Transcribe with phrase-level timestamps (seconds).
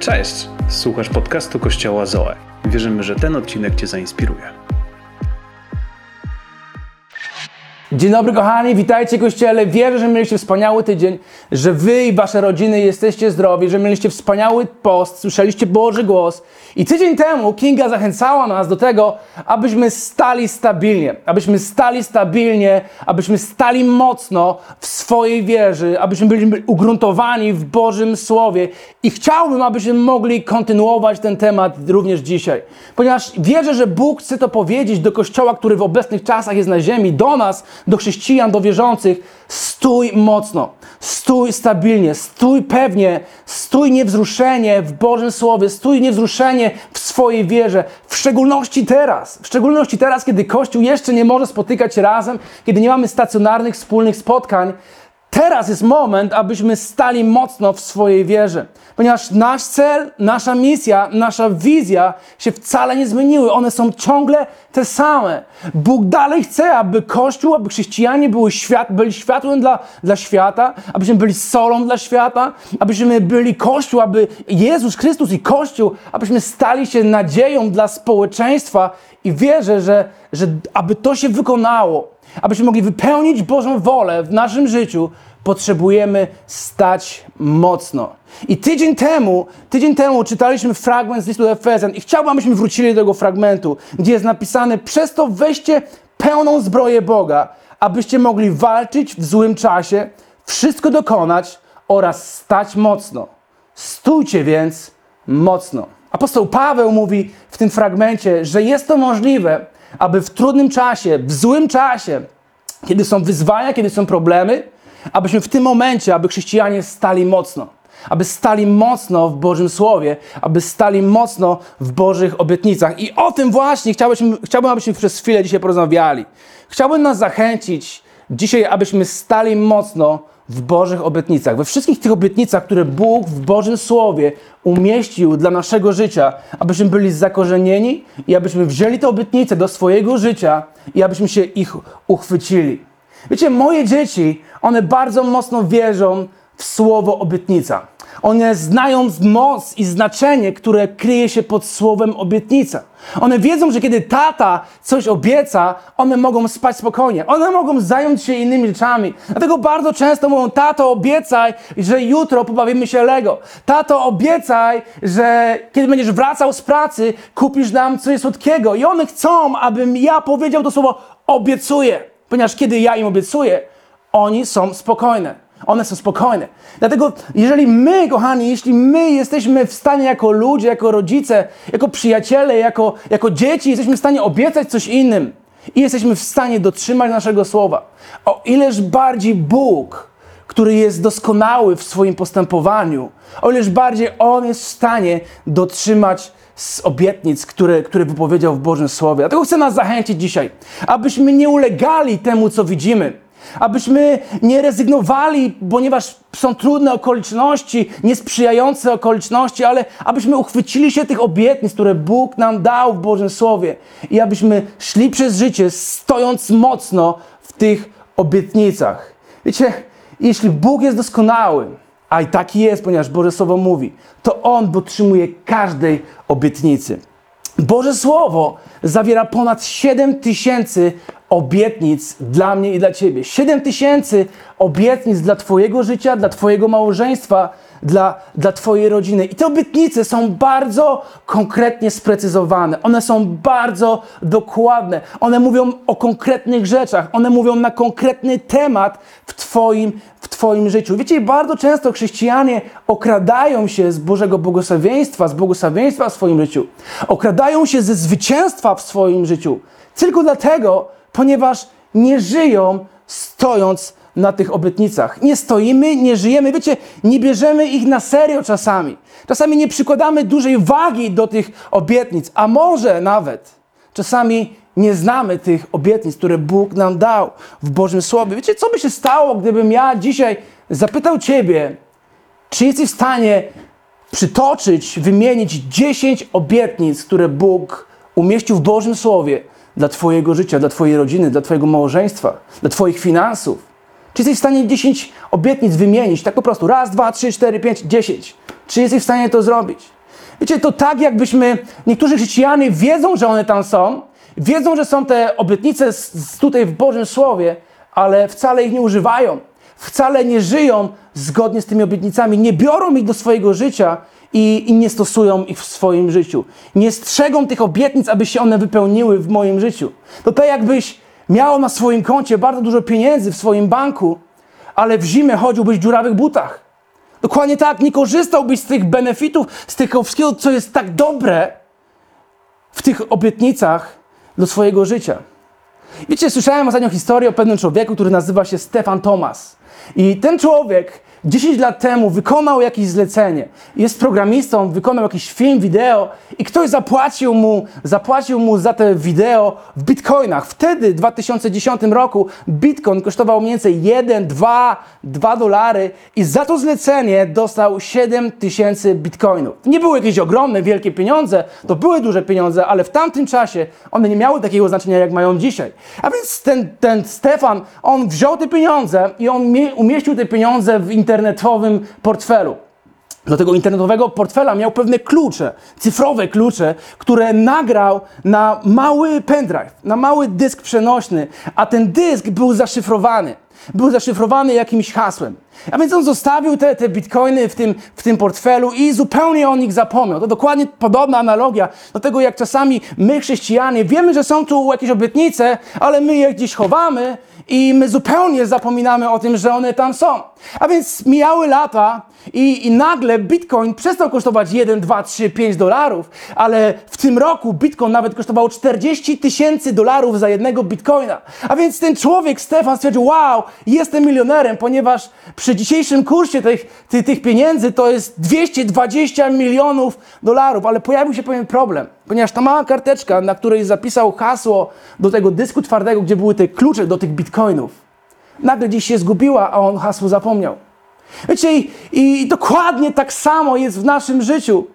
[0.00, 0.48] Cześć!
[0.68, 2.36] Słuchasz podcastu Kościoła Zoe.
[2.64, 4.52] Wierzymy, że ten odcinek Cię zainspiruje.
[8.00, 9.66] Dzień dobry kochani, witajcie Kościele.
[9.66, 11.18] Wierzę, że mieliście wspaniały tydzień,
[11.52, 16.42] że Wy i Wasze rodziny jesteście zdrowi, że mieliście wspaniały post, słyszeliście Boży głos.
[16.76, 23.38] I tydzień temu Kinga zachęcała nas do tego, abyśmy stali stabilnie, abyśmy stali stabilnie, abyśmy
[23.38, 28.68] stali mocno w swojej wierze, abyśmy byli ugruntowani w Bożym Słowie.
[29.02, 32.62] I chciałbym, abyśmy mogli kontynuować ten temat również dzisiaj,
[32.96, 36.80] ponieważ wierzę, że Bóg chce to powiedzieć do Kościoła, który w obecnych czasach jest na
[36.80, 44.82] ziemi, do nas, do chrześcijan, do wierzących, stój mocno, stój stabilnie, stój pewnie, stój niewzruszenie
[44.82, 50.44] w Bożym Słowie, stój niewzruszenie w swojej wierze, w szczególności teraz, w szczególności teraz, kiedy
[50.44, 54.72] Kościół jeszcze nie może spotykać się razem, kiedy nie mamy stacjonarnych, wspólnych spotkań,
[55.30, 58.66] Teraz jest moment, abyśmy stali mocno w swojej wierze,
[58.96, 63.52] ponieważ nasz cel, nasza misja, nasza wizja się wcale nie zmieniły.
[63.52, 65.42] One są ciągle te same.
[65.74, 71.14] Bóg dalej chce, aby Kościół, aby chrześcijanie były świat, byli światłem dla, dla świata, abyśmy
[71.14, 77.04] byli solą dla świata, abyśmy byli Kościół, aby Jezus Chrystus i Kościół, abyśmy stali się
[77.04, 78.90] nadzieją dla społeczeństwa
[79.24, 84.68] i wierzę, że, że aby to się wykonało, abyśmy mogli wypełnić Bożą wolę w naszym
[84.68, 85.10] życiu,
[85.44, 88.12] potrzebujemy stać mocno.
[88.48, 92.94] I tydzień temu, tydzień temu czytaliśmy fragment z listu do Efezjan i chciałbym, abyśmy wrócili
[92.94, 95.82] do tego fragmentu, gdzie jest napisane, przez to weźcie
[96.16, 97.48] pełną zbroję Boga,
[97.80, 100.10] abyście mogli walczyć w złym czasie,
[100.44, 103.28] wszystko dokonać oraz stać mocno.
[103.74, 104.90] Stójcie więc
[105.26, 105.86] mocno.
[106.12, 109.66] Apostoł Paweł mówi w tym fragmencie, że jest to możliwe,
[109.98, 112.22] aby w trudnym czasie, w złym czasie,
[112.86, 114.62] kiedy są wyzwania, kiedy są problemy,
[115.12, 117.66] abyśmy w tym momencie, aby chrześcijanie stali mocno.
[118.08, 123.00] Aby stali mocno w Bożym Słowie, aby stali mocno w Bożych obietnicach.
[123.00, 126.24] I o tym właśnie chciałbym, chciałbym abyśmy przez chwilę dzisiaj porozmawiali.
[126.68, 130.18] Chciałbym nas zachęcić dzisiaj, abyśmy stali mocno
[130.50, 131.56] w Bożych obietnicach.
[131.56, 134.32] We wszystkich tych obietnicach, które Bóg w Bożym Słowie
[134.64, 140.62] umieścił dla naszego życia, abyśmy byli zakorzenieni i abyśmy wzięli te obietnice do swojego życia
[140.94, 141.76] i abyśmy się ich
[142.08, 142.84] uchwycili.
[143.30, 147.86] Wiecie, moje dzieci, one bardzo mocno wierzą w słowo obietnica.
[148.22, 152.82] One znają moc i znaczenie, które kryje się pod słowem obietnica.
[153.20, 157.26] One wiedzą, że kiedy tata coś obieca, one mogą spać spokojnie.
[157.26, 159.14] One mogą zająć się innymi rzeczami.
[159.28, 163.38] Dlatego bardzo często mówią, tato obiecaj, że jutro pobawimy się Lego.
[163.66, 168.74] Tato obiecaj, że kiedy będziesz wracał z pracy, kupisz nam coś słodkiego.
[168.74, 172.00] I one chcą, abym ja powiedział to słowo obiecuję.
[172.28, 173.60] Ponieważ kiedy ja im obiecuję,
[174.12, 175.49] oni są spokojne.
[175.66, 176.48] One są spokojne.
[176.78, 182.56] Dlatego, jeżeli my, kochani, jeśli my jesteśmy w stanie jako ludzie, jako rodzice, jako przyjaciele,
[182.56, 185.32] jako, jako dzieci, jesteśmy w stanie obiecać coś innym
[185.74, 187.90] i jesteśmy w stanie dotrzymać naszego słowa,
[188.24, 190.10] o ileż bardziej Bóg,
[190.46, 193.10] który jest doskonały w swoim postępowaniu,
[193.42, 198.88] o ileż bardziej On jest w stanie dotrzymać z obietnic, które, które wypowiedział w Bożym
[198.88, 199.18] Słowie.
[199.18, 200.50] Dlatego chcę nas zachęcić dzisiaj,
[200.86, 203.12] abyśmy nie ulegali temu, co widzimy
[203.60, 211.72] abyśmy nie rezygnowali, ponieważ są trudne okoliczności, niesprzyjające okoliczności, ale abyśmy uchwycili się tych obietnic,
[211.72, 213.76] które Bóg nam dał w Bożym Słowie
[214.10, 219.14] i abyśmy szli przez życie stojąc mocno w tych obietnicach.
[219.44, 219.72] Wiecie,
[220.20, 221.66] jeśli Bóg jest doskonały,
[222.10, 223.92] a i taki jest, ponieważ Boże Słowo mówi,
[224.22, 227.00] to On dotrzymuje każdej obietnicy.
[227.58, 230.92] Boże Słowo zawiera ponad 7 tysięcy
[231.30, 233.24] obietnic dla mnie i dla Ciebie.
[233.24, 234.26] 7 tysięcy
[234.58, 237.48] obietnic dla Twojego życia, dla Twojego małżeństwa,
[237.82, 239.24] dla, dla Twojej rodziny.
[239.24, 242.82] I te obietnice są bardzo konkretnie sprecyzowane.
[242.82, 245.00] One są bardzo dokładne.
[245.20, 247.08] One mówią o konkretnych rzeczach.
[247.12, 250.96] One mówią na konkretny temat w Twoim, w twoim życiu.
[250.96, 256.66] Wiecie, bardzo często chrześcijanie okradają się z Bożego błogosławieństwa, z błogosławieństwa w swoim życiu.
[257.08, 259.60] Okradają się ze zwycięstwa w swoim życiu.
[259.96, 265.22] Tylko dlatego, ponieważ nie żyją stojąc na tych obietnicach.
[265.22, 268.96] Nie stoimy, nie żyjemy, wiecie, nie bierzemy ich na serio czasami.
[269.26, 273.50] Czasami nie przykładamy dużej wagi do tych obietnic, a może nawet
[273.92, 277.30] czasami nie znamy tych obietnic, które Bóg nam dał
[277.62, 278.36] w Bożym Słowie.
[278.36, 280.36] Wiecie, co by się stało, gdybym ja dzisiaj
[280.70, 281.76] zapytał Ciebie,
[282.50, 283.42] czy jesteś w stanie
[284.10, 289.42] przytoczyć, wymienić 10 obietnic, które Bóg umieścił w Bożym Słowie
[289.76, 293.70] dla Twojego życia, dla Twojej rodziny, dla Twojego małżeństwa, dla Twoich finansów?
[294.14, 296.22] Czy jesteś w stanie 10 obietnic wymienić?
[296.22, 296.66] Tak po prostu.
[296.66, 298.34] Raz, dwa, trzy, cztery, pięć, dziesięć.
[298.66, 299.78] Czy jesteś w stanie to zrobić?
[300.40, 304.02] Wiecie, to tak jakbyśmy, niektórzy chrześcijanie wiedzą, że one tam są,
[304.36, 305.90] wiedzą, że są te obietnice
[306.40, 307.56] tutaj w Bożym Słowie,
[307.92, 309.38] ale wcale ich nie używają,
[309.76, 313.96] wcale nie żyją zgodnie z tymi obietnicami, nie biorą ich do swojego życia
[314.32, 316.44] i, i nie stosują ich w swoim życiu.
[316.74, 319.92] Nie strzegą tych obietnic, aby się one wypełniły w moim życiu.
[320.24, 324.18] To tak jakbyś miał na swoim koncie bardzo dużo pieniędzy w swoim banku,
[324.74, 326.60] ale w zimę chodziłbyś w dziurawych butach.
[327.22, 331.52] Dokładnie tak, nie korzystałbyś z tych benefitów, z tego wszystkiego, co jest tak dobre
[332.72, 333.96] w tych obietnicach
[334.38, 335.18] do swojego życia.
[336.08, 339.56] Wiecie, słyszałem ostatnio historię o pewnym człowieku, który nazywa się Stefan Thomas.
[339.96, 343.48] I ten człowiek 10 lat temu wykonał jakieś zlecenie.
[343.76, 346.08] Jest programistą, wykonał jakiś film, wideo
[346.38, 350.46] i ktoś zapłacił mu, zapłacił mu za te wideo w bitcoinach.
[350.46, 356.58] Wtedy, w 2010 roku, bitcoin kosztował mniej więcej 1, 2, 2 dolary i za to
[356.58, 359.54] zlecenie dostał 7 tysięcy bitcoinów.
[359.66, 364.08] Nie były jakieś ogromne, wielkie pieniądze, to były duże pieniądze, ale w tamtym czasie one
[364.08, 365.72] nie miały takiego znaczenia, jak mają dzisiaj.
[366.02, 370.90] A więc ten, ten Stefan, on wziął te pieniądze i on umieścił te pieniądze w
[371.10, 372.56] internetowym portfelu.
[373.26, 379.96] Do tego internetowego portfela miał pewne klucze, cyfrowe klucze, które nagrał na mały pendrive, na
[379.96, 381.26] mały dysk przenośny,
[381.56, 383.36] a ten dysk był zaszyfrowany.
[383.74, 385.36] Był zaszyfrowany jakimś hasłem.
[385.72, 389.56] A więc on zostawił te, te bitcoiny w tym, w tym portfelu i zupełnie o
[389.56, 390.20] nich zapomniał.
[390.20, 394.90] To dokładnie podobna analogia do tego, jak czasami my, chrześcijanie, wiemy, że są tu jakieś
[394.90, 397.16] obietnice, ale my je gdzieś chowamy
[397.48, 400.29] i my zupełnie zapominamy o tym, że one tam są.
[400.60, 402.02] A więc mijały lata
[402.32, 407.52] i, i nagle Bitcoin przestał kosztować 1, 2, 3, 5 dolarów, ale w tym roku
[407.54, 411.20] Bitcoin nawet kosztował 40 tysięcy dolarów za jednego Bitcoina.
[411.48, 417.06] A więc ten człowiek, Stefan, stwierdził, wow, jestem milionerem, ponieważ przy dzisiejszym kursie tych, tych,
[417.06, 422.64] tych pieniędzy to jest 220 milionów dolarów, ale pojawił się pewien problem, ponieważ ta mała
[422.64, 424.70] karteczka, na której zapisał hasło
[425.00, 427.89] do tego dysku twardego, gdzie były te klucze do tych bitcoinów,
[428.42, 430.56] nagle gdzieś się zgubiła, a on hasło zapomniał.
[431.28, 434.66] Wiecie, i, i dokładnie tak samo jest w naszym życiu.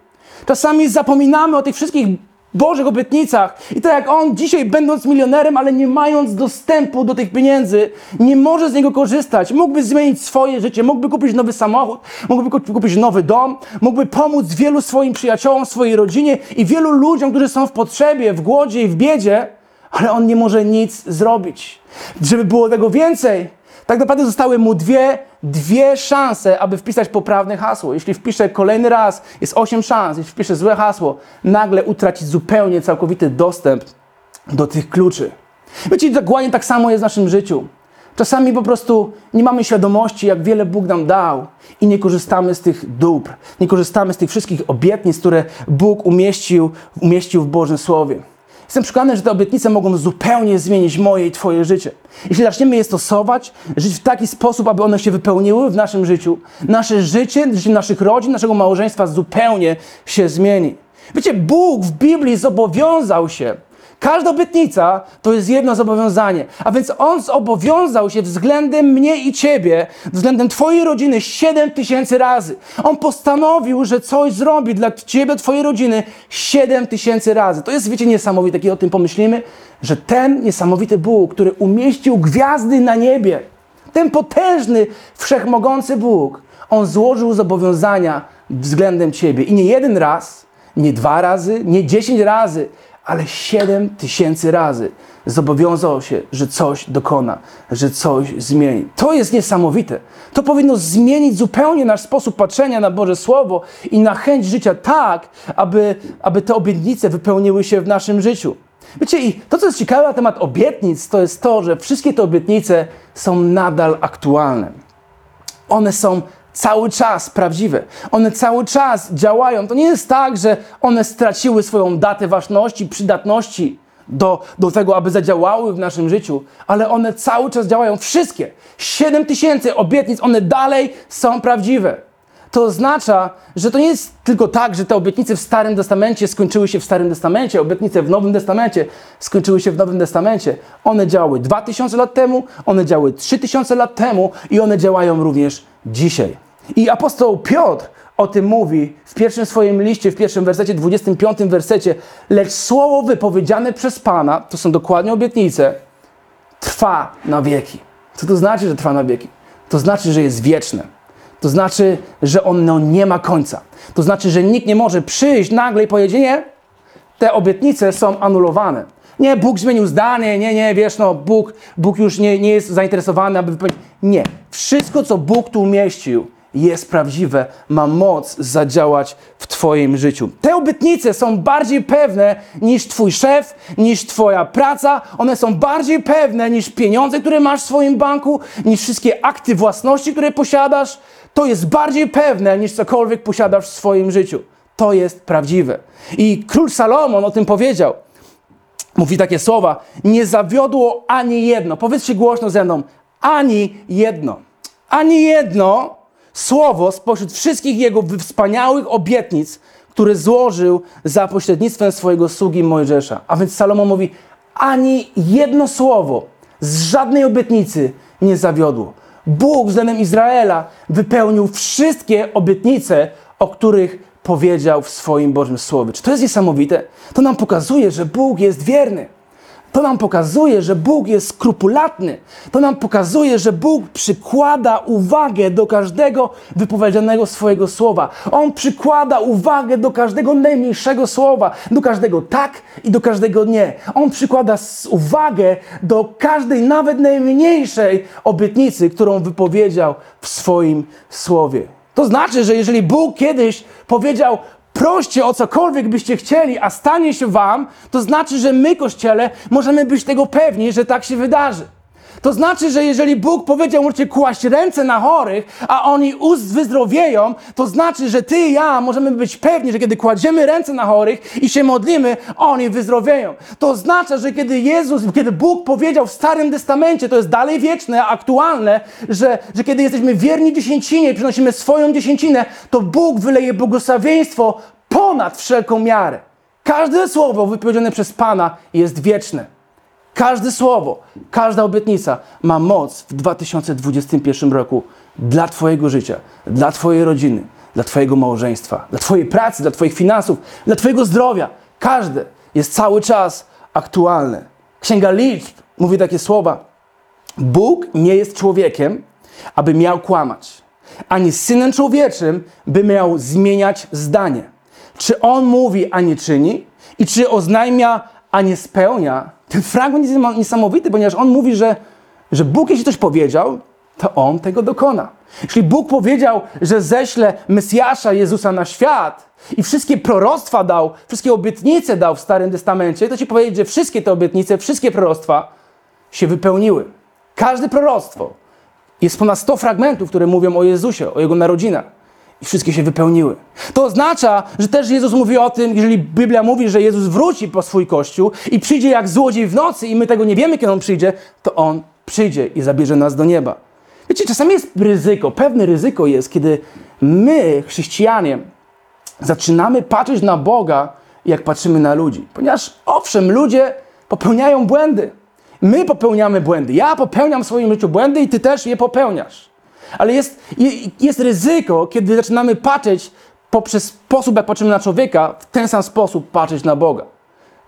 [0.45, 2.07] Czasami zapominamy o tych wszystkich
[2.55, 3.57] Bożych obietnicach.
[3.75, 8.35] I tak jak on dzisiaj, będąc milionerem, ale nie mając dostępu do tych pieniędzy, nie
[8.35, 9.51] może z niego korzystać.
[9.51, 14.81] Mógłby zmienić swoje życie, mógłby kupić nowy samochód, mógłby kupić nowy dom, mógłby pomóc wielu
[14.81, 18.95] swoim przyjaciołom, swojej rodzinie i wielu ludziom, którzy są w potrzebie, w głodzie i w
[18.95, 19.47] biedzie,
[19.91, 21.79] ale on nie może nic zrobić.
[22.21, 23.49] Żeby było tego więcej,
[23.85, 27.93] tak naprawdę zostały mu dwie, dwie szanse, aby wpisać poprawne hasło.
[27.93, 30.17] Jeśli wpisze kolejny raz, jest osiem szans.
[30.17, 33.83] Jeśli wpisze złe hasło, nagle utraci zupełnie całkowity dostęp
[34.47, 35.31] do tych kluczy.
[35.91, 37.67] Wiecie, dokładnie tak samo jest w naszym życiu.
[38.15, 41.47] Czasami po prostu nie mamy świadomości, jak wiele Bóg nam dał
[41.81, 46.71] i nie korzystamy z tych dóbr, nie korzystamy z tych wszystkich obietnic, które Bóg umieścił,
[47.01, 48.34] umieścił w Bożym Słowie.
[48.65, 51.91] Jestem przekonany, że te obietnice mogą zupełnie zmienić moje i Twoje życie.
[52.29, 56.37] Jeśli zaczniemy je stosować, żyć w taki sposób, aby one się wypełniły w naszym życiu,
[56.67, 59.75] nasze życie, życie naszych rodzin, naszego małżeństwa zupełnie
[60.05, 60.75] się zmieni.
[61.15, 63.55] Wiecie, Bóg w Biblii zobowiązał się
[63.99, 66.45] Każda obietnica to jest jedno zobowiązanie.
[66.63, 72.55] A więc On zobowiązał się względem mnie i Ciebie, względem Twojej rodziny 7 tysięcy razy.
[72.83, 77.63] On postanowił, że coś zrobi dla Ciebie, Twojej rodziny 7 tysięcy razy.
[77.63, 79.41] To jest, wiecie, niesamowite, kiedy o tym pomyślimy,
[79.81, 83.39] że ten niesamowity Bóg, który umieścił gwiazdy na niebie,
[83.93, 89.43] ten potężny, wszechmogący Bóg, On złożył zobowiązania względem Ciebie.
[89.43, 90.45] I nie jeden raz,
[90.77, 92.69] nie dwa razy, nie dziesięć razy,
[93.05, 94.91] ale 7 tysięcy razy
[95.25, 97.37] zobowiązał się, że coś dokona,
[97.71, 98.87] że coś zmieni.
[98.95, 99.99] To jest niesamowite.
[100.33, 105.29] To powinno zmienić zupełnie nasz sposób patrzenia na Boże Słowo i na chęć życia tak,
[105.55, 108.55] aby, aby te obietnice wypełniły się w naszym życiu.
[109.01, 112.23] Wiecie, i to, co jest ciekawe na temat obietnic, to jest to, że wszystkie te
[112.23, 114.71] obietnice są nadal aktualne.
[115.69, 116.21] One są
[116.55, 117.83] cały czas prawdziwe.
[118.11, 119.67] One cały czas działają.
[119.67, 125.11] To nie jest tak, że one straciły swoją datę ważności, przydatności do, do tego, aby
[125.11, 127.97] zadziałały w naszym życiu, ale one cały czas działają.
[127.97, 128.51] Wszystkie.
[128.77, 131.97] 7 tysięcy obietnic, one dalej są prawdziwe.
[132.51, 136.67] To oznacza, że to nie jest tylko tak, że te obietnice w Starym Testamencie skończyły
[136.67, 138.85] się w Starym Testamencie, obietnice w Nowym Testamencie
[139.19, 140.57] skończyły się w Nowym Testamencie.
[140.83, 146.44] One działały 2000 lat temu, one działały 3000 lat temu i one działają również dzisiaj.
[146.75, 147.85] I apostoł Piotr
[148.17, 151.95] o tym mówi w pierwszym swoim liście, w pierwszym wersecie, 25 wersecie.
[152.29, 155.73] Lecz słowo wypowiedziane przez Pana, to są dokładnie obietnice,
[156.59, 157.79] trwa na wieki.
[158.15, 159.27] Co to znaczy, że trwa na wieki?
[159.69, 160.83] To znaczy, że jest wieczne.
[161.41, 163.61] to znaczy, że ono nie ma końca.
[163.93, 166.43] To znaczy, że nikt nie może przyjść nagle i powiedzieć, nie,
[167.19, 168.85] te obietnice są anulowane.
[169.19, 173.39] Nie, Bóg zmienił zdanie, nie, nie, wiesz, no, Bóg, Bóg już nie, nie jest zainteresowany,
[173.39, 173.77] aby wypełnić.
[174.03, 174.23] Nie.
[174.51, 180.29] Wszystko, co Bóg tu umieścił, jest prawdziwe, ma moc zadziałać w Twoim życiu.
[180.41, 185.01] Te obietnice są bardziej pewne niż Twój szef, niż Twoja praca.
[185.17, 190.11] One są bardziej pewne niż pieniądze, które masz w swoim banku, niż wszystkie akty własności,
[190.11, 190.99] które posiadasz.
[191.33, 194.39] To jest bardziej pewne niż cokolwiek posiadasz w swoim życiu.
[194.75, 195.79] To jest prawdziwe.
[196.17, 197.93] I król Salomon o tym powiedział.
[198.97, 201.77] Mówi takie słowa: Nie zawiodło ani jedno.
[201.77, 202.83] Powiedzcie głośno ze mną:
[203.21, 204.39] ani jedno.
[204.89, 205.95] Ani jedno
[206.35, 213.21] słowo spośród wszystkich jego wspaniałych obietnic, które złożył za pośrednictwem swojego sługi Mojżesza.
[213.27, 214.11] A więc Salomon mówi:
[214.55, 216.25] ani jedno słowo
[216.59, 218.93] z żadnej obietnicy nie zawiodło.
[219.27, 225.93] Bóg względem Izraela wypełnił wszystkie obietnice, o których powiedział w swoim Bożym Słowie.
[225.93, 226.83] Czy to jest niesamowite?
[227.13, 229.07] To nam pokazuje, że Bóg jest wierny.
[229.75, 232.17] To nam pokazuje, że Bóg jest skrupulatny.
[232.51, 238.09] To nam pokazuje, że Bóg przykłada uwagę do każdego wypowiedzianego swojego słowa.
[238.31, 243.73] On przykłada uwagę do każdego najmniejszego słowa, do każdego tak i do każdego nie.
[243.95, 244.57] On przykłada
[244.89, 251.67] uwagę do każdej, nawet najmniejszej obietnicy, którą wypowiedział w swoim słowie.
[251.95, 254.37] To znaczy, że jeżeli Bóg kiedyś powiedział,
[254.75, 259.85] proście o cokolwiek byście chcieli, a stanie się wam, to znaczy, że my, Kościele, możemy
[259.85, 261.67] być tego pewni, że tak się wydarzy.
[262.25, 267.35] To znaczy, że jeżeli Bóg powiedział, możecie kłaść ręce na chorych, a oni ust wyzdrowieją,
[267.55, 271.43] to znaczy, że ty i ja możemy być pewni, że kiedy kładziemy ręce na chorych
[271.43, 273.33] i się modlimy, oni wyzdrowieją.
[273.59, 278.05] To oznacza, że kiedy Jezus, kiedy Bóg powiedział w Starym Testamencie, to jest dalej wieczne,
[278.05, 278.79] aktualne,
[279.09, 285.37] że, że kiedy jesteśmy wierni dziesięcinie i przynosimy swoją dziesięcinę, to Bóg wyleje błogosławieństwo ponad
[285.37, 286.19] wszelką miarę.
[286.63, 289.54] Każde słowo wypowiedziane przez Pana jest wieczne.
[290.15, 290.99] Każde słowo,
[291.31, 294.83] każda obietnica ma moc w 2021 roku
[295.19, 296.15] dla Twojego życia,
[296.47, 297.43] dla Twojej rodziny,
[297.73, 301.49] dla Twojego małżeństwa, dla Twojej pracy, dla Twoich finansów, dla Twojego zdrowia.
[301.79, 304.45] Każde jest cały czas aktualne.
[304.79, 306.65] Księga Liczb mówi takie słowa:
[307.37, 309.03] Bóg nie jest człowiekiem,
[309.55, 310.61] aby miał kłamać,
[311.09, 314.43] ani synem człowieczym, by miał zmieniać zdanie.
[314.97, 316.65] Czy on mówi, a nie czyni?
[316.99, 319.34] I czy oznajmia, a nie spełnia?
[319.49, 321.75] Ten fragment jest niesamowity, ponieważ on mówi, że,
[322.31, 323.59] że Bóg jeśli coś powiedział,
[323.97, 325.09] to On tego dokona.
[325.43, 331.97] Jeśli Bóg powiedział, że ześle Mesjasza Jezusa na świat i wszystkie proroctwa dał, wszystkie obietnice
[331.97, 335.53] dał w Starym Testamencie, to ci powiedzieć, że wszystkie te obietnice, wszystkie proroctwa
[336.11, 336.85] się wypełniły.
[337.35, 338.33] Każde proroctwo.
[339.01, 341.94] Jest ponad 100 fragmentów, które mówią o Jezusie, o Jego narodzinach
[342.41, 343.35] i wszystkie się wypełniły.
[343.73, 347.61] To oznacza, że też Jezus mówi o tym, jeżeli Biblia mówi, że Jezus wróci po
[347.61, 350.79] swój kościół i przyjdzie jak złodziej w nocy i my tego nie wiemy, kiedy On
[350.79, 351.13] przyjdzie,
[351.43, 353.55] to On przyjdzie i zabierze nas do nieba.
[354.09, 356.59] Wiecie, czasami jest ryzyko, pewne ryzyko jest, kiedy
[357.01, 358.39] my, chrześcijanie,
[359.19, 360.93] zaczynamy patrzeć na Boga,
[361.25, 362.27] jak patrzymy na ludzi.
[362.33, 363.73] Ponieważ owszem, ludzie
[364.09, 365.11] popełniają błędy.
[365.61, 366.73] My popełniamy błędy.
[366.73, 369.49] Ja popełniam w swoim życiu błędy i ty też je popełniasz.
[369.97, 370.39] Ale jest,
[371.01, 373.11] jest ryzyko, kiedy zaczynamy patrzeć
[373.51, 377.05] poprzez sposób, jak patrzymy na człowieka, w ten sam sposób patrzeć na Boga.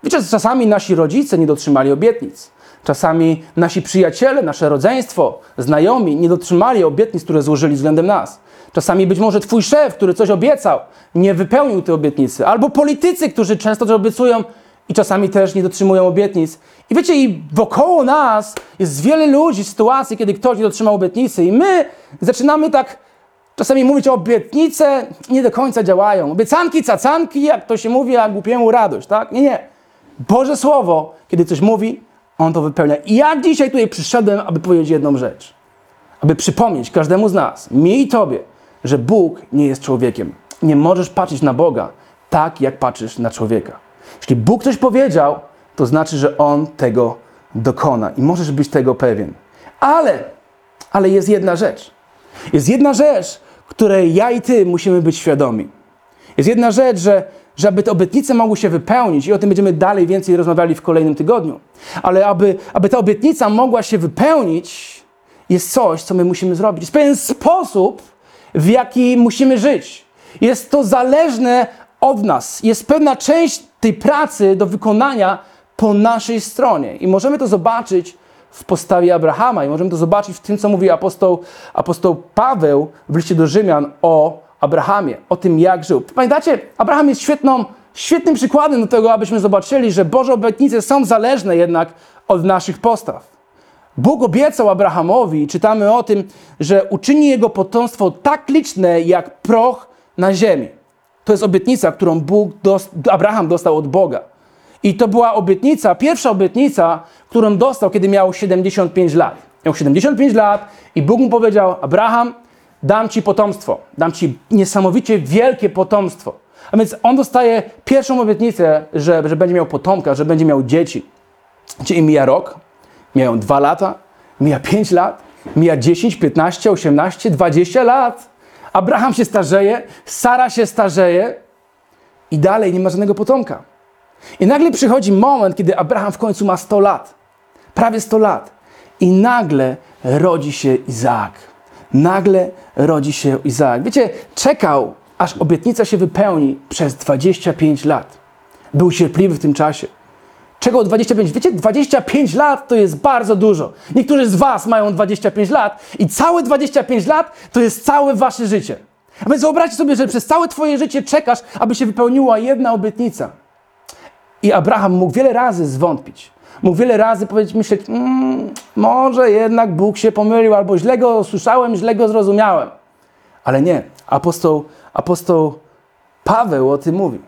[0.02, 2.50] Wiecie, czasami nasi rodzice nie dotrzymali obietnic.
[2.84, 8.40] Czasami nasi przyjaciele, nasze rodzeństwo, znajomi nie dotrzymali obietnic, które złożyli względem nas.
[8.72, 10.80] Czasami być może twój szef, który coś obiecał,
[11.14, 12.46] nie wypełnił tej obietnicy.
[12.46, 14.44] Albo politycy, którzy często to obiecują
[14.88, 16.58] i czasami też nie dotrzymują obietnic.
[16.90, 21.52] I wiecie, i wokoło nas jest wiele ludzi, sytuacji, kiedy ktoś nie dotrzymał obietnicy i
[21.52, 21.84] my
[22.20, 22.98] zaczynamy tak
[23.56, 26.32] czasami mówić o obietnice, nie do końca działają.
[26.32, 29.32] Obiecanki, cacanki, jak to się mówi, a głupiemu radość, tak?
[29.32, 29.58] Nie, nie.
[30.28, 32.00] Boże Słowo, kiedy coś mówi,
[32.38, 32.96] On to wypełnia.
[32.96, 35.54] I ja dzisiaj tutaj przyszedłem, aby powiedzieć jedną rzecz.
[36.20, 38.38] Aby przypomnieć każdemu z nas, mi i Tobie,
[38.84, 40.34] że Bóg nie jest człowiekiem.
[40.62, 41.88] Nie możesz patrzeć na Boga
[42.30, 43.87] tak, jak patrzysz na człowieka.
[44.20, 45.40] Jeśli Bóg coś powiedział,
[45.76, 47.16] to znaczy, że On tego
[47.54, 49.32] dokona i możesz być tego pewien.
[49.80, 50.24] Ale,
[50.92, 51.90] ale jest jedna rzecz.
[52.52, 55.68] Jest jedna rzecz, której ja i Ty musimy być świadomi.
[56.36, 57.24] Jest jedna rzecz, że
[57.56, 61.14] żeby te obietnice mogły się wypełnić, i o tym będziemy dalej więcej rozmawiali w kolejnym
[61.14, 61.60] tygodniu,
[62.02, 64.98] ale aby, aby ta obietnica mogła się wypełnić,
[65.48, 66.82] jest coś, co my musimy zrobić.
[66.82, 68.02] Jest pewien sposób,
[68.54, 70.04] w jaki musimy żyć.
[70.40, 71.66] Jest to zależne
[72.00, 72.62] od nas.
[72.62, 75.38] Jest pewna część tej pracy do wykonania
[75.76, 76.96] po naszej stronie.
[76.96, 78.18] I możemy to zobaczyć
[78.50, 79.64] w postawie Abrahama.
[79.64, 81.42] I możemy to zobaczyć w tym, co mówi apostoł,
[81.74, 86.00] apostoł Paweł w liście do Rzymian o Abrahamie, o tym, jak żył.
[86.14, 91.56] Pamiętacie, Abraham jest świetną, świetnym przykładem do tego, abyśmy zobaczyli, że Boże obietnice są zależne
[91.56, 91.92] jednak
[92.28, 93.38] od naszych postaw.
[93.96, 96.24] Bóg obiecał Abrahamowi, czytamy o tym,
[96.60, 100.77] że uczyni jego potomstwo tak liczne jak proch na ziemi.
[101.28, 104.20] To jest obietnica, którą Bóg dos Abraham dostał od Boga.
[104.82, 109.36] I to była obietnica, pierwsza obietnica, którą dostał, kiedy miał 75 lat.
[109.64, 112.34] Miał 75 lat i Bóg mu powiedział: Abraham,
[112.82, 116.34] dam ci potomstwo, dam ci niesamowicie wielkie potomstwo.
[116.72, 121.06] A więc on dostaje pierwszą obietnicę, że, że będzie miał potomka, że będzie miał dzieci.
[121.84, 122.58] Czyli mija rok,
[123.14, 123.94] mijają dwa lata,
[124.40, 125.22] mija 5 lat,
[125.56, 128.37] mija 10, 15, 18, 20 lat.
[128.72, 131.34] Abraham się starzeje, Sara się starzeje
[132.30, 133.62] i dalej nie ma żadnego potomka.
[134.40, 137.14] I nagle przychodzi moment, kiedy Abraham w końcu ma 100 lat,
[137.74, 138.50] prawie 100 lat,
[139.00, 141.32] i nagle rodzi się Izaak.
[141.94, 143.82] Nagle rodzi się Izaak.
[143.82, 148.18] Wiecie, czekał, aż obietnica się wypełni przez 25 lat.
[148.74, 149.86] Był cierpliwy w tym czasie.
[150.60, 151.32] Czego 25?
[151.32, 153.72] Wiecie, 25 lat to jest bardzo dużo.
[153.94, 158.76] Niektórzy z Was mają 25 lat i całe 25 lat to jest całe Wasze życie.
[159.26, 163.30] A więc wyobraźcie sobie, że przez całe Twoje życie czekasz, aby się wypełniła jedna obietnica.
[164.42, 166.30] I Abraham mógł wiele razy zwątpić.
[166.62, 171.76] Mógł wiele razy powiedzieć, myśleć, mmm, może jednak Bóg się pomylił, albo źle go słyszałem,
[171.76, 172.70] źle go zrozumiałem.
[173.44, 173.82] Ale nie.
[174.06, 175.58] Apostoł, apostoł
[176.24, 177.18] Paweł o tym mówi.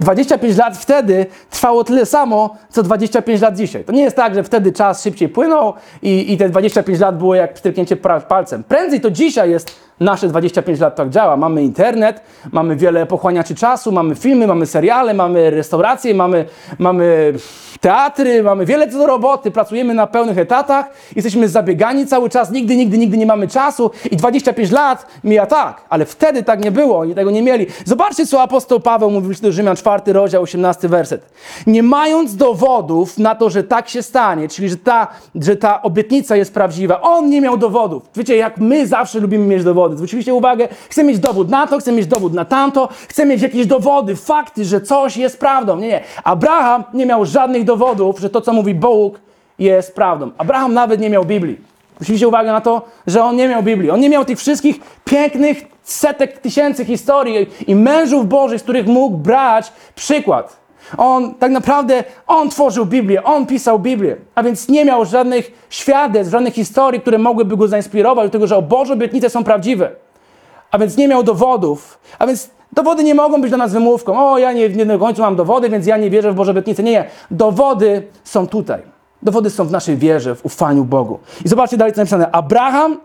[0.00, 3.84] 25 lat wtedy trwało tyle samo, co 25 lat dzisiaj.
[3.84, 7.34] To nie jest tak, że wtedy czas szybciej płynął i, i te 25 lat było
[7.34, 7.96] jak pstryknięcie
[8.28, 8.64] palcem.
[8.64, 11.36] Prędzej to dzisiaj jest nasze 25 lat tak działa.
[11.36, 12.20] Mamy internet,
[12.52, 16.44] mamy wiele pochłaniaczy czasu, mamy filmy, mamy seriale, mamy restauracje, mamy,
[16.78, 17.34] mamy
[17.80, 22.76] teatry, mamy wiele co do roboty, pracujemy na pełnych etatach, jesteśmy zabiegani cały czas, nigdy,
[22.76, 26.98] nigdy, nigdy nie mamy czasu i 25 lat mija tak, ale wtedy tak nie było,
[26.98, 27.66] oni tego nie mieli.
[27.84, 31.32] Zobaczcie, co apostoł Paweł mówił do Rzymian 4 rozdział 18 werset.
[31.66, 36.36] Nie mając dowodów na to, że tak się stanie, czyli że ta, że ta obietnica
[36.36, 38.02] jest prawdziwa, on nie miał dowodów.
[38.16, 39.85] Wiecie, jak my zawsze lubimy mieć dowody.
[39.94, 43.66] Zwróciliście uwagę, chcę mieć dowód na to, chcę mieć dowód na tamto, chcę mieć jakieś
[43.66, 45.76] dowody, fakty, że coś jest prawdą.
[45.76, 46.00] Nie, nie.
[46.24, 49.20] Abraham nie miał żadnych dowodów, że to, co mówi Bóg,
[49.58, 50.30] jest prawdą.
[50.38, 51.58] Abraham nawet nie miał Biblii.
[51.94, 53.90] Zwróciliście uwagę na to, że on nie miał Biblii.
[53.90, 59.16] On nie miał tych wszystkich pięknych setek tysięcy historii i mężów Bożych, z których mógł
[59.16, 60.65] brać przykład.
[60.98, 66.32] On tak naprawdę, on tworzył Biblię, on pisał Biblię, a więc nie miał żadnych świadectw,
[66.32, 69.90] żadnych historii, które mogłyby go zainspirować do tego, że o Boże obietnice są prawdziwe.
[70.70, 74.30] A więc nie miał dowodów, a więc dowody nie mogą być dla nas wymówką.
[74.30, 76.82] O, ja nie, nie do końca mam dowody, więc ja nie wierzę w Boże obietnice.
[76.82, 77.04] Nie, nie.
[77.30, 78.82] Dowody są tutaj.
[79.22, 81.18] Dowody są w naszej wierze, w ufaniu Bogu.
[81.44, 82.30] I zobaczcie dalej, co napisane.
[82.30, 83.00] Abraham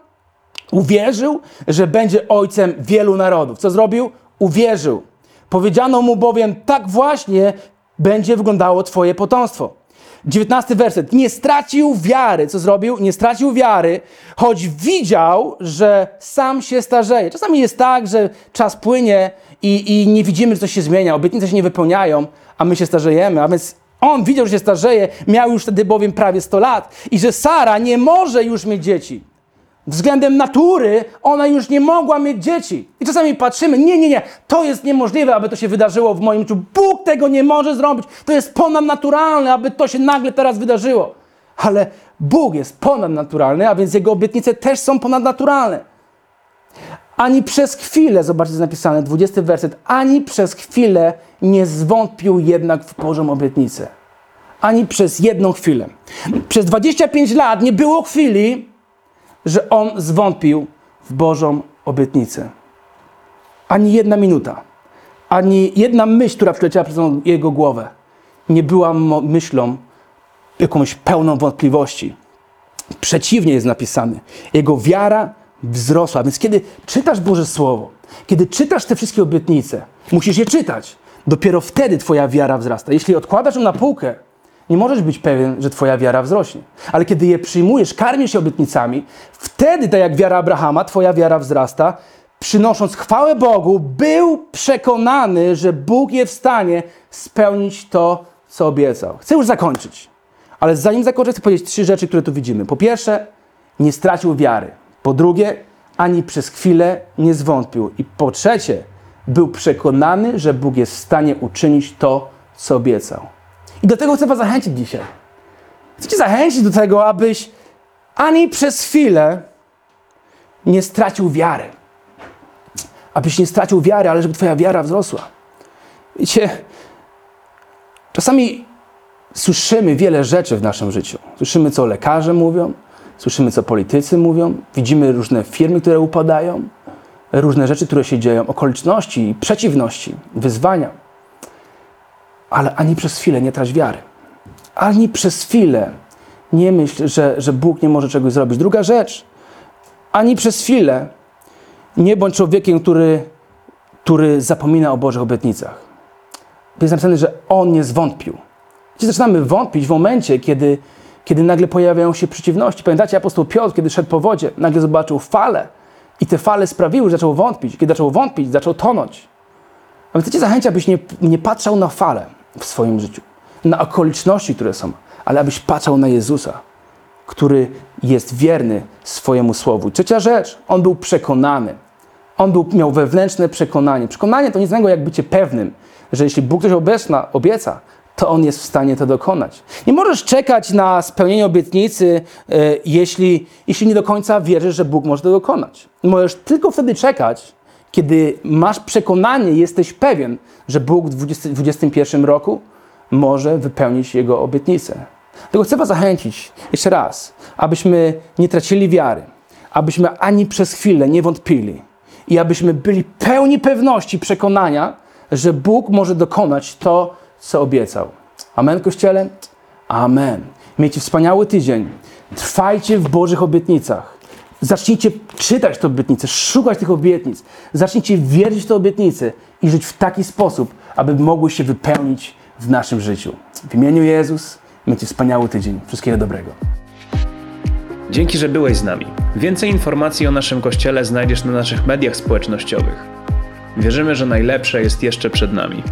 [0.71, 3.57] uwierzył, że będzie ojcem wielu narodów.
[3.57, 4.11] Co zrobił?
[4.39, 5.03] Uwierzył.
[5.51, 7.53] Powiedziano mu bowiem, tak właśnie
[7.99, 9.73] będzie wyglądało Twoje potomstwo.
[10.25, 11.13] 19 werset.
[11.13, 12.47] Nie stracił wiary.
[12.47, 12.97] Co zrobił?
[12.99, 14.01] Nie stracił wiary,
[14.35, 17.29] choć widział, że sam się starzeje.
[17.29, 21.15] Czasami jest tak, że czas płynie i, i nie widzimy, że coś się zmienia.
[21.15, 23.43] Obietnice się nie wypełniają, a my się starzejemy.
[23.43, 27.19] A więc on widział, że się starzeje, miał już wtedy bowiem prawie 100 lat i
[27.19, 29.30] że Sara nie może już mieć dzieci.
[29.87, 32.89] Względem natury ona już nie mogła mieć dzieci.
[32.99, 36.41] I czasami patrzymy, nie, nie, nie, to jest niemożliwe, aby to się wydarzyło w moim
[36.41, 36.61] życiu.
[36.73, 38.05] Bóg tego nie może zrobić.
[38.25, 41.15] To jest ponadnaturalne, aby to się nagle teraz wydarzyło.
[41.57, 41.87] Ale
[42.19, 45.79] Bóg jest ponadnaturalny, a więc Jego obietnice też są ponadnaturalne.
[47.17, 53.01] Ani przez chwilę, zobaczcie, jest napisane, 20 werset, ani przez chwilę nie zwątpił jednak w
[53.01, 53.87] Bożą obietnicę.
[54.61, 55.89] Ani przez jedną chwilę.
[56.49, 58.70] Przez 25 lat nie było chwili,
[59.45, 60.67] że on zwątpił
[61.09, 62.49] w Bożą obietnicę.
[63.67, 64.61] Ani jedna minuta,
[65.29, 67.89] ani jedna myśl, która przyleciała przez jego głowę,
[68.49, 69.77] nie była myślą
[70.59, 72.15] jakąś pełną wątpliwości.
[73.01, 74.19] Przeciwnie jest napisane.
[74.53, 76.23] Jego wiara wzrosła.
[76.23, 77.89] Więc kiedy czytasz Boże Słowo,
[78.27, 80.95] kiedy czytasz te wszystkie obietnice, musisz je czytać.
[81.27, 82.93] Dopiero wtedy Twoja wiara wzrasta.
[82.93, 84.15] Jeśli odkładasz ją na półkę,
[84.71, 86.61] nie możesz być pewien, że Twoja wiara wzrośnie.
[86.91, 91.97] Ale kiedy je przyjmujesz, karmisz się obietnicami, wtedy, tak jak wiara Abrahama, Twoja wiara wzrasta,
[92.39, 99.17] przynosząc chwałę Bogu, był przekonany, że Bóg jest w stanie spełnić to, co obiecał.
[99.17, 100.09] Chcę już zakończyć.
[100.59, 102.65] Ale zanim zakończę, chcę powiedzieć trzy rzeczy, które tu widzimy.
[102.65, 103.27] Po pierwsze,
[103.79, 104.71] nie stracił wiary.
[105.03, 105.55] Po drugie,
[105.97, 107.91] ani przez chwilę nie zwątpił.
[107.97, 108.83] I po trzecie,
[109.27, 113.40] był przekonany, że Bóg jest w stanie uczynić to, co obiecał.
[113.83, 115.01] I do tego chcę Was zachęcić dzisiaj.
[115.99, 117.51] Chcę Cię zachęcić do tego, abyś
[118.15, 119.41] ani przez chwilę
[120.65, 121.63] nie stracił wiary.
[123.13, 125.27] Abyś nie stracił wiary, ale żeby Twoja wiara wzrosła.
[126.19, 126.49] Wiecie,
[128.13, 128.65] czasami
[129.33, 131.17] słyszymy wiele rzeczy w naszym życiu.
[131.37, 132.73] Słyszymy, co lekarze mówią,
[133.17, 136.63] słyszymy, co politycy mówią, widzimy różne firmy, które upadają,
[137.31, 141.00] różne rzeczy, które się dzieją, okoliczności, przeciwności, wyzwania.
[142.51, 143.97] Ale ani przez chwilę nie trać wiary.
[144.75, 145.91] Ani przez chwilę
[146.53, 148.57] nie myśl, że, że Bóg nie może czegoś zrobić.
[148.57, 149.25] Druga rzecz,
[150.11, 151.07] ani przez chwilę
[151.97, 153.23] nie bądź człowiekiem, który,
[154.03, 155.79] który zapomina o Bożych obietnicach.
[156.81, 158.37] Jest napisane, że On nie zwątpił.
[158.97, 160.77] Gdzie zaczynamy wątpić w momencie, kiedy,
[161.25, 162.83] kiedy nagle pojawiają się przeciwności.
[162.83, 165.67] Pamiętacie, apostoł Piotr, kiedy szedł po wodzie, nagle zobaczył fale
[166.21, 167.77] i te fale sprawiły, że zaczął wątpić.
[167.77, 169.27] Kiedy zaczął wątpić, zaczął tonąć.
[170.13, 173.21] A więc chcę cię zachęcić, abyś nie, nie patrzał na fale w swoim życiu,
[173.65, 174.91] na okoliczności, które są,
[175.25, 176.59] ale abyś patrzał na Jezusa,
[177.27, 177.71] który
[178.03, 179.91] jest wierny swojemu słowu.
[179.91, 181.75] Trzecia rzecz, on był przekonany.
[182.37, 184.07] On był, miał wewnętrzne przekonanie.
[184.07, 185.73] Przekonanie to nic innego jak bycie pewnym,
[186.13, 187.79] że jeśli Bóg coś obecna, obieca,
[188.15, 189.63] to On jest w stanie to dokonać.
[189.87, 195.05] Nie możesz czekać na spełnienie obietnicy, e, jeśli, jeśli nie do końca wierzysz, że Bóg
[195.05, 195.89] może to dokonać.
[196.03, 197.53] Możesz tylko wtedy czekać,
[197.91, 202.61] kiedy masz przekonanie, jesteś pewien, że Bóg w 2021 roku
[203.11, 205.05] może wypełnić Jego obietnicę.
[205.41, 209.23] Dlatego chcę Was zachęcić jeszcze raz, abyśmy nie tracili wiary,
[209.71, 211.81] abyśmy ani przez chwilę nie wątpili
[212.27, 214.97] i abyśmy byli pełni pewności, przekonania,
[215.31, 218.07] że Bóg może dokonać to, co obiecał.
[218.55, 219.29] Amen, Kościele?
[219.87, 220.41] Amen.
[220.79, 221.89] Miejcie wspaniały tydzień.
[222.35, 224.17] Trwajcie w Bożych obietnicach.
[224.61, 227.43] Zacznijcie czytać te obietnice, szukać tych obietnic.
[227.73, 232.69] Zacznijcie wierzyć w te obietnice i żyć w taki sposób, aby mogły się wypełnić w
[232.69, 233.35] naszym życiu.
[233.69, 235.79] W imieniu Jezus, miejcie wspaniały tydzień.
[235.87, 236.51] Wszystkiego dobrego.
[238.11, 239.05] Dzięki, że byłeś z nami.
[239.35, 243.03] Więcej informacji o naszym kościele znajdziesz na naszych mediach społecznościowych.
[243.77, 245.83] Wierzymy, że najlepsze jest jeszcze przed nami.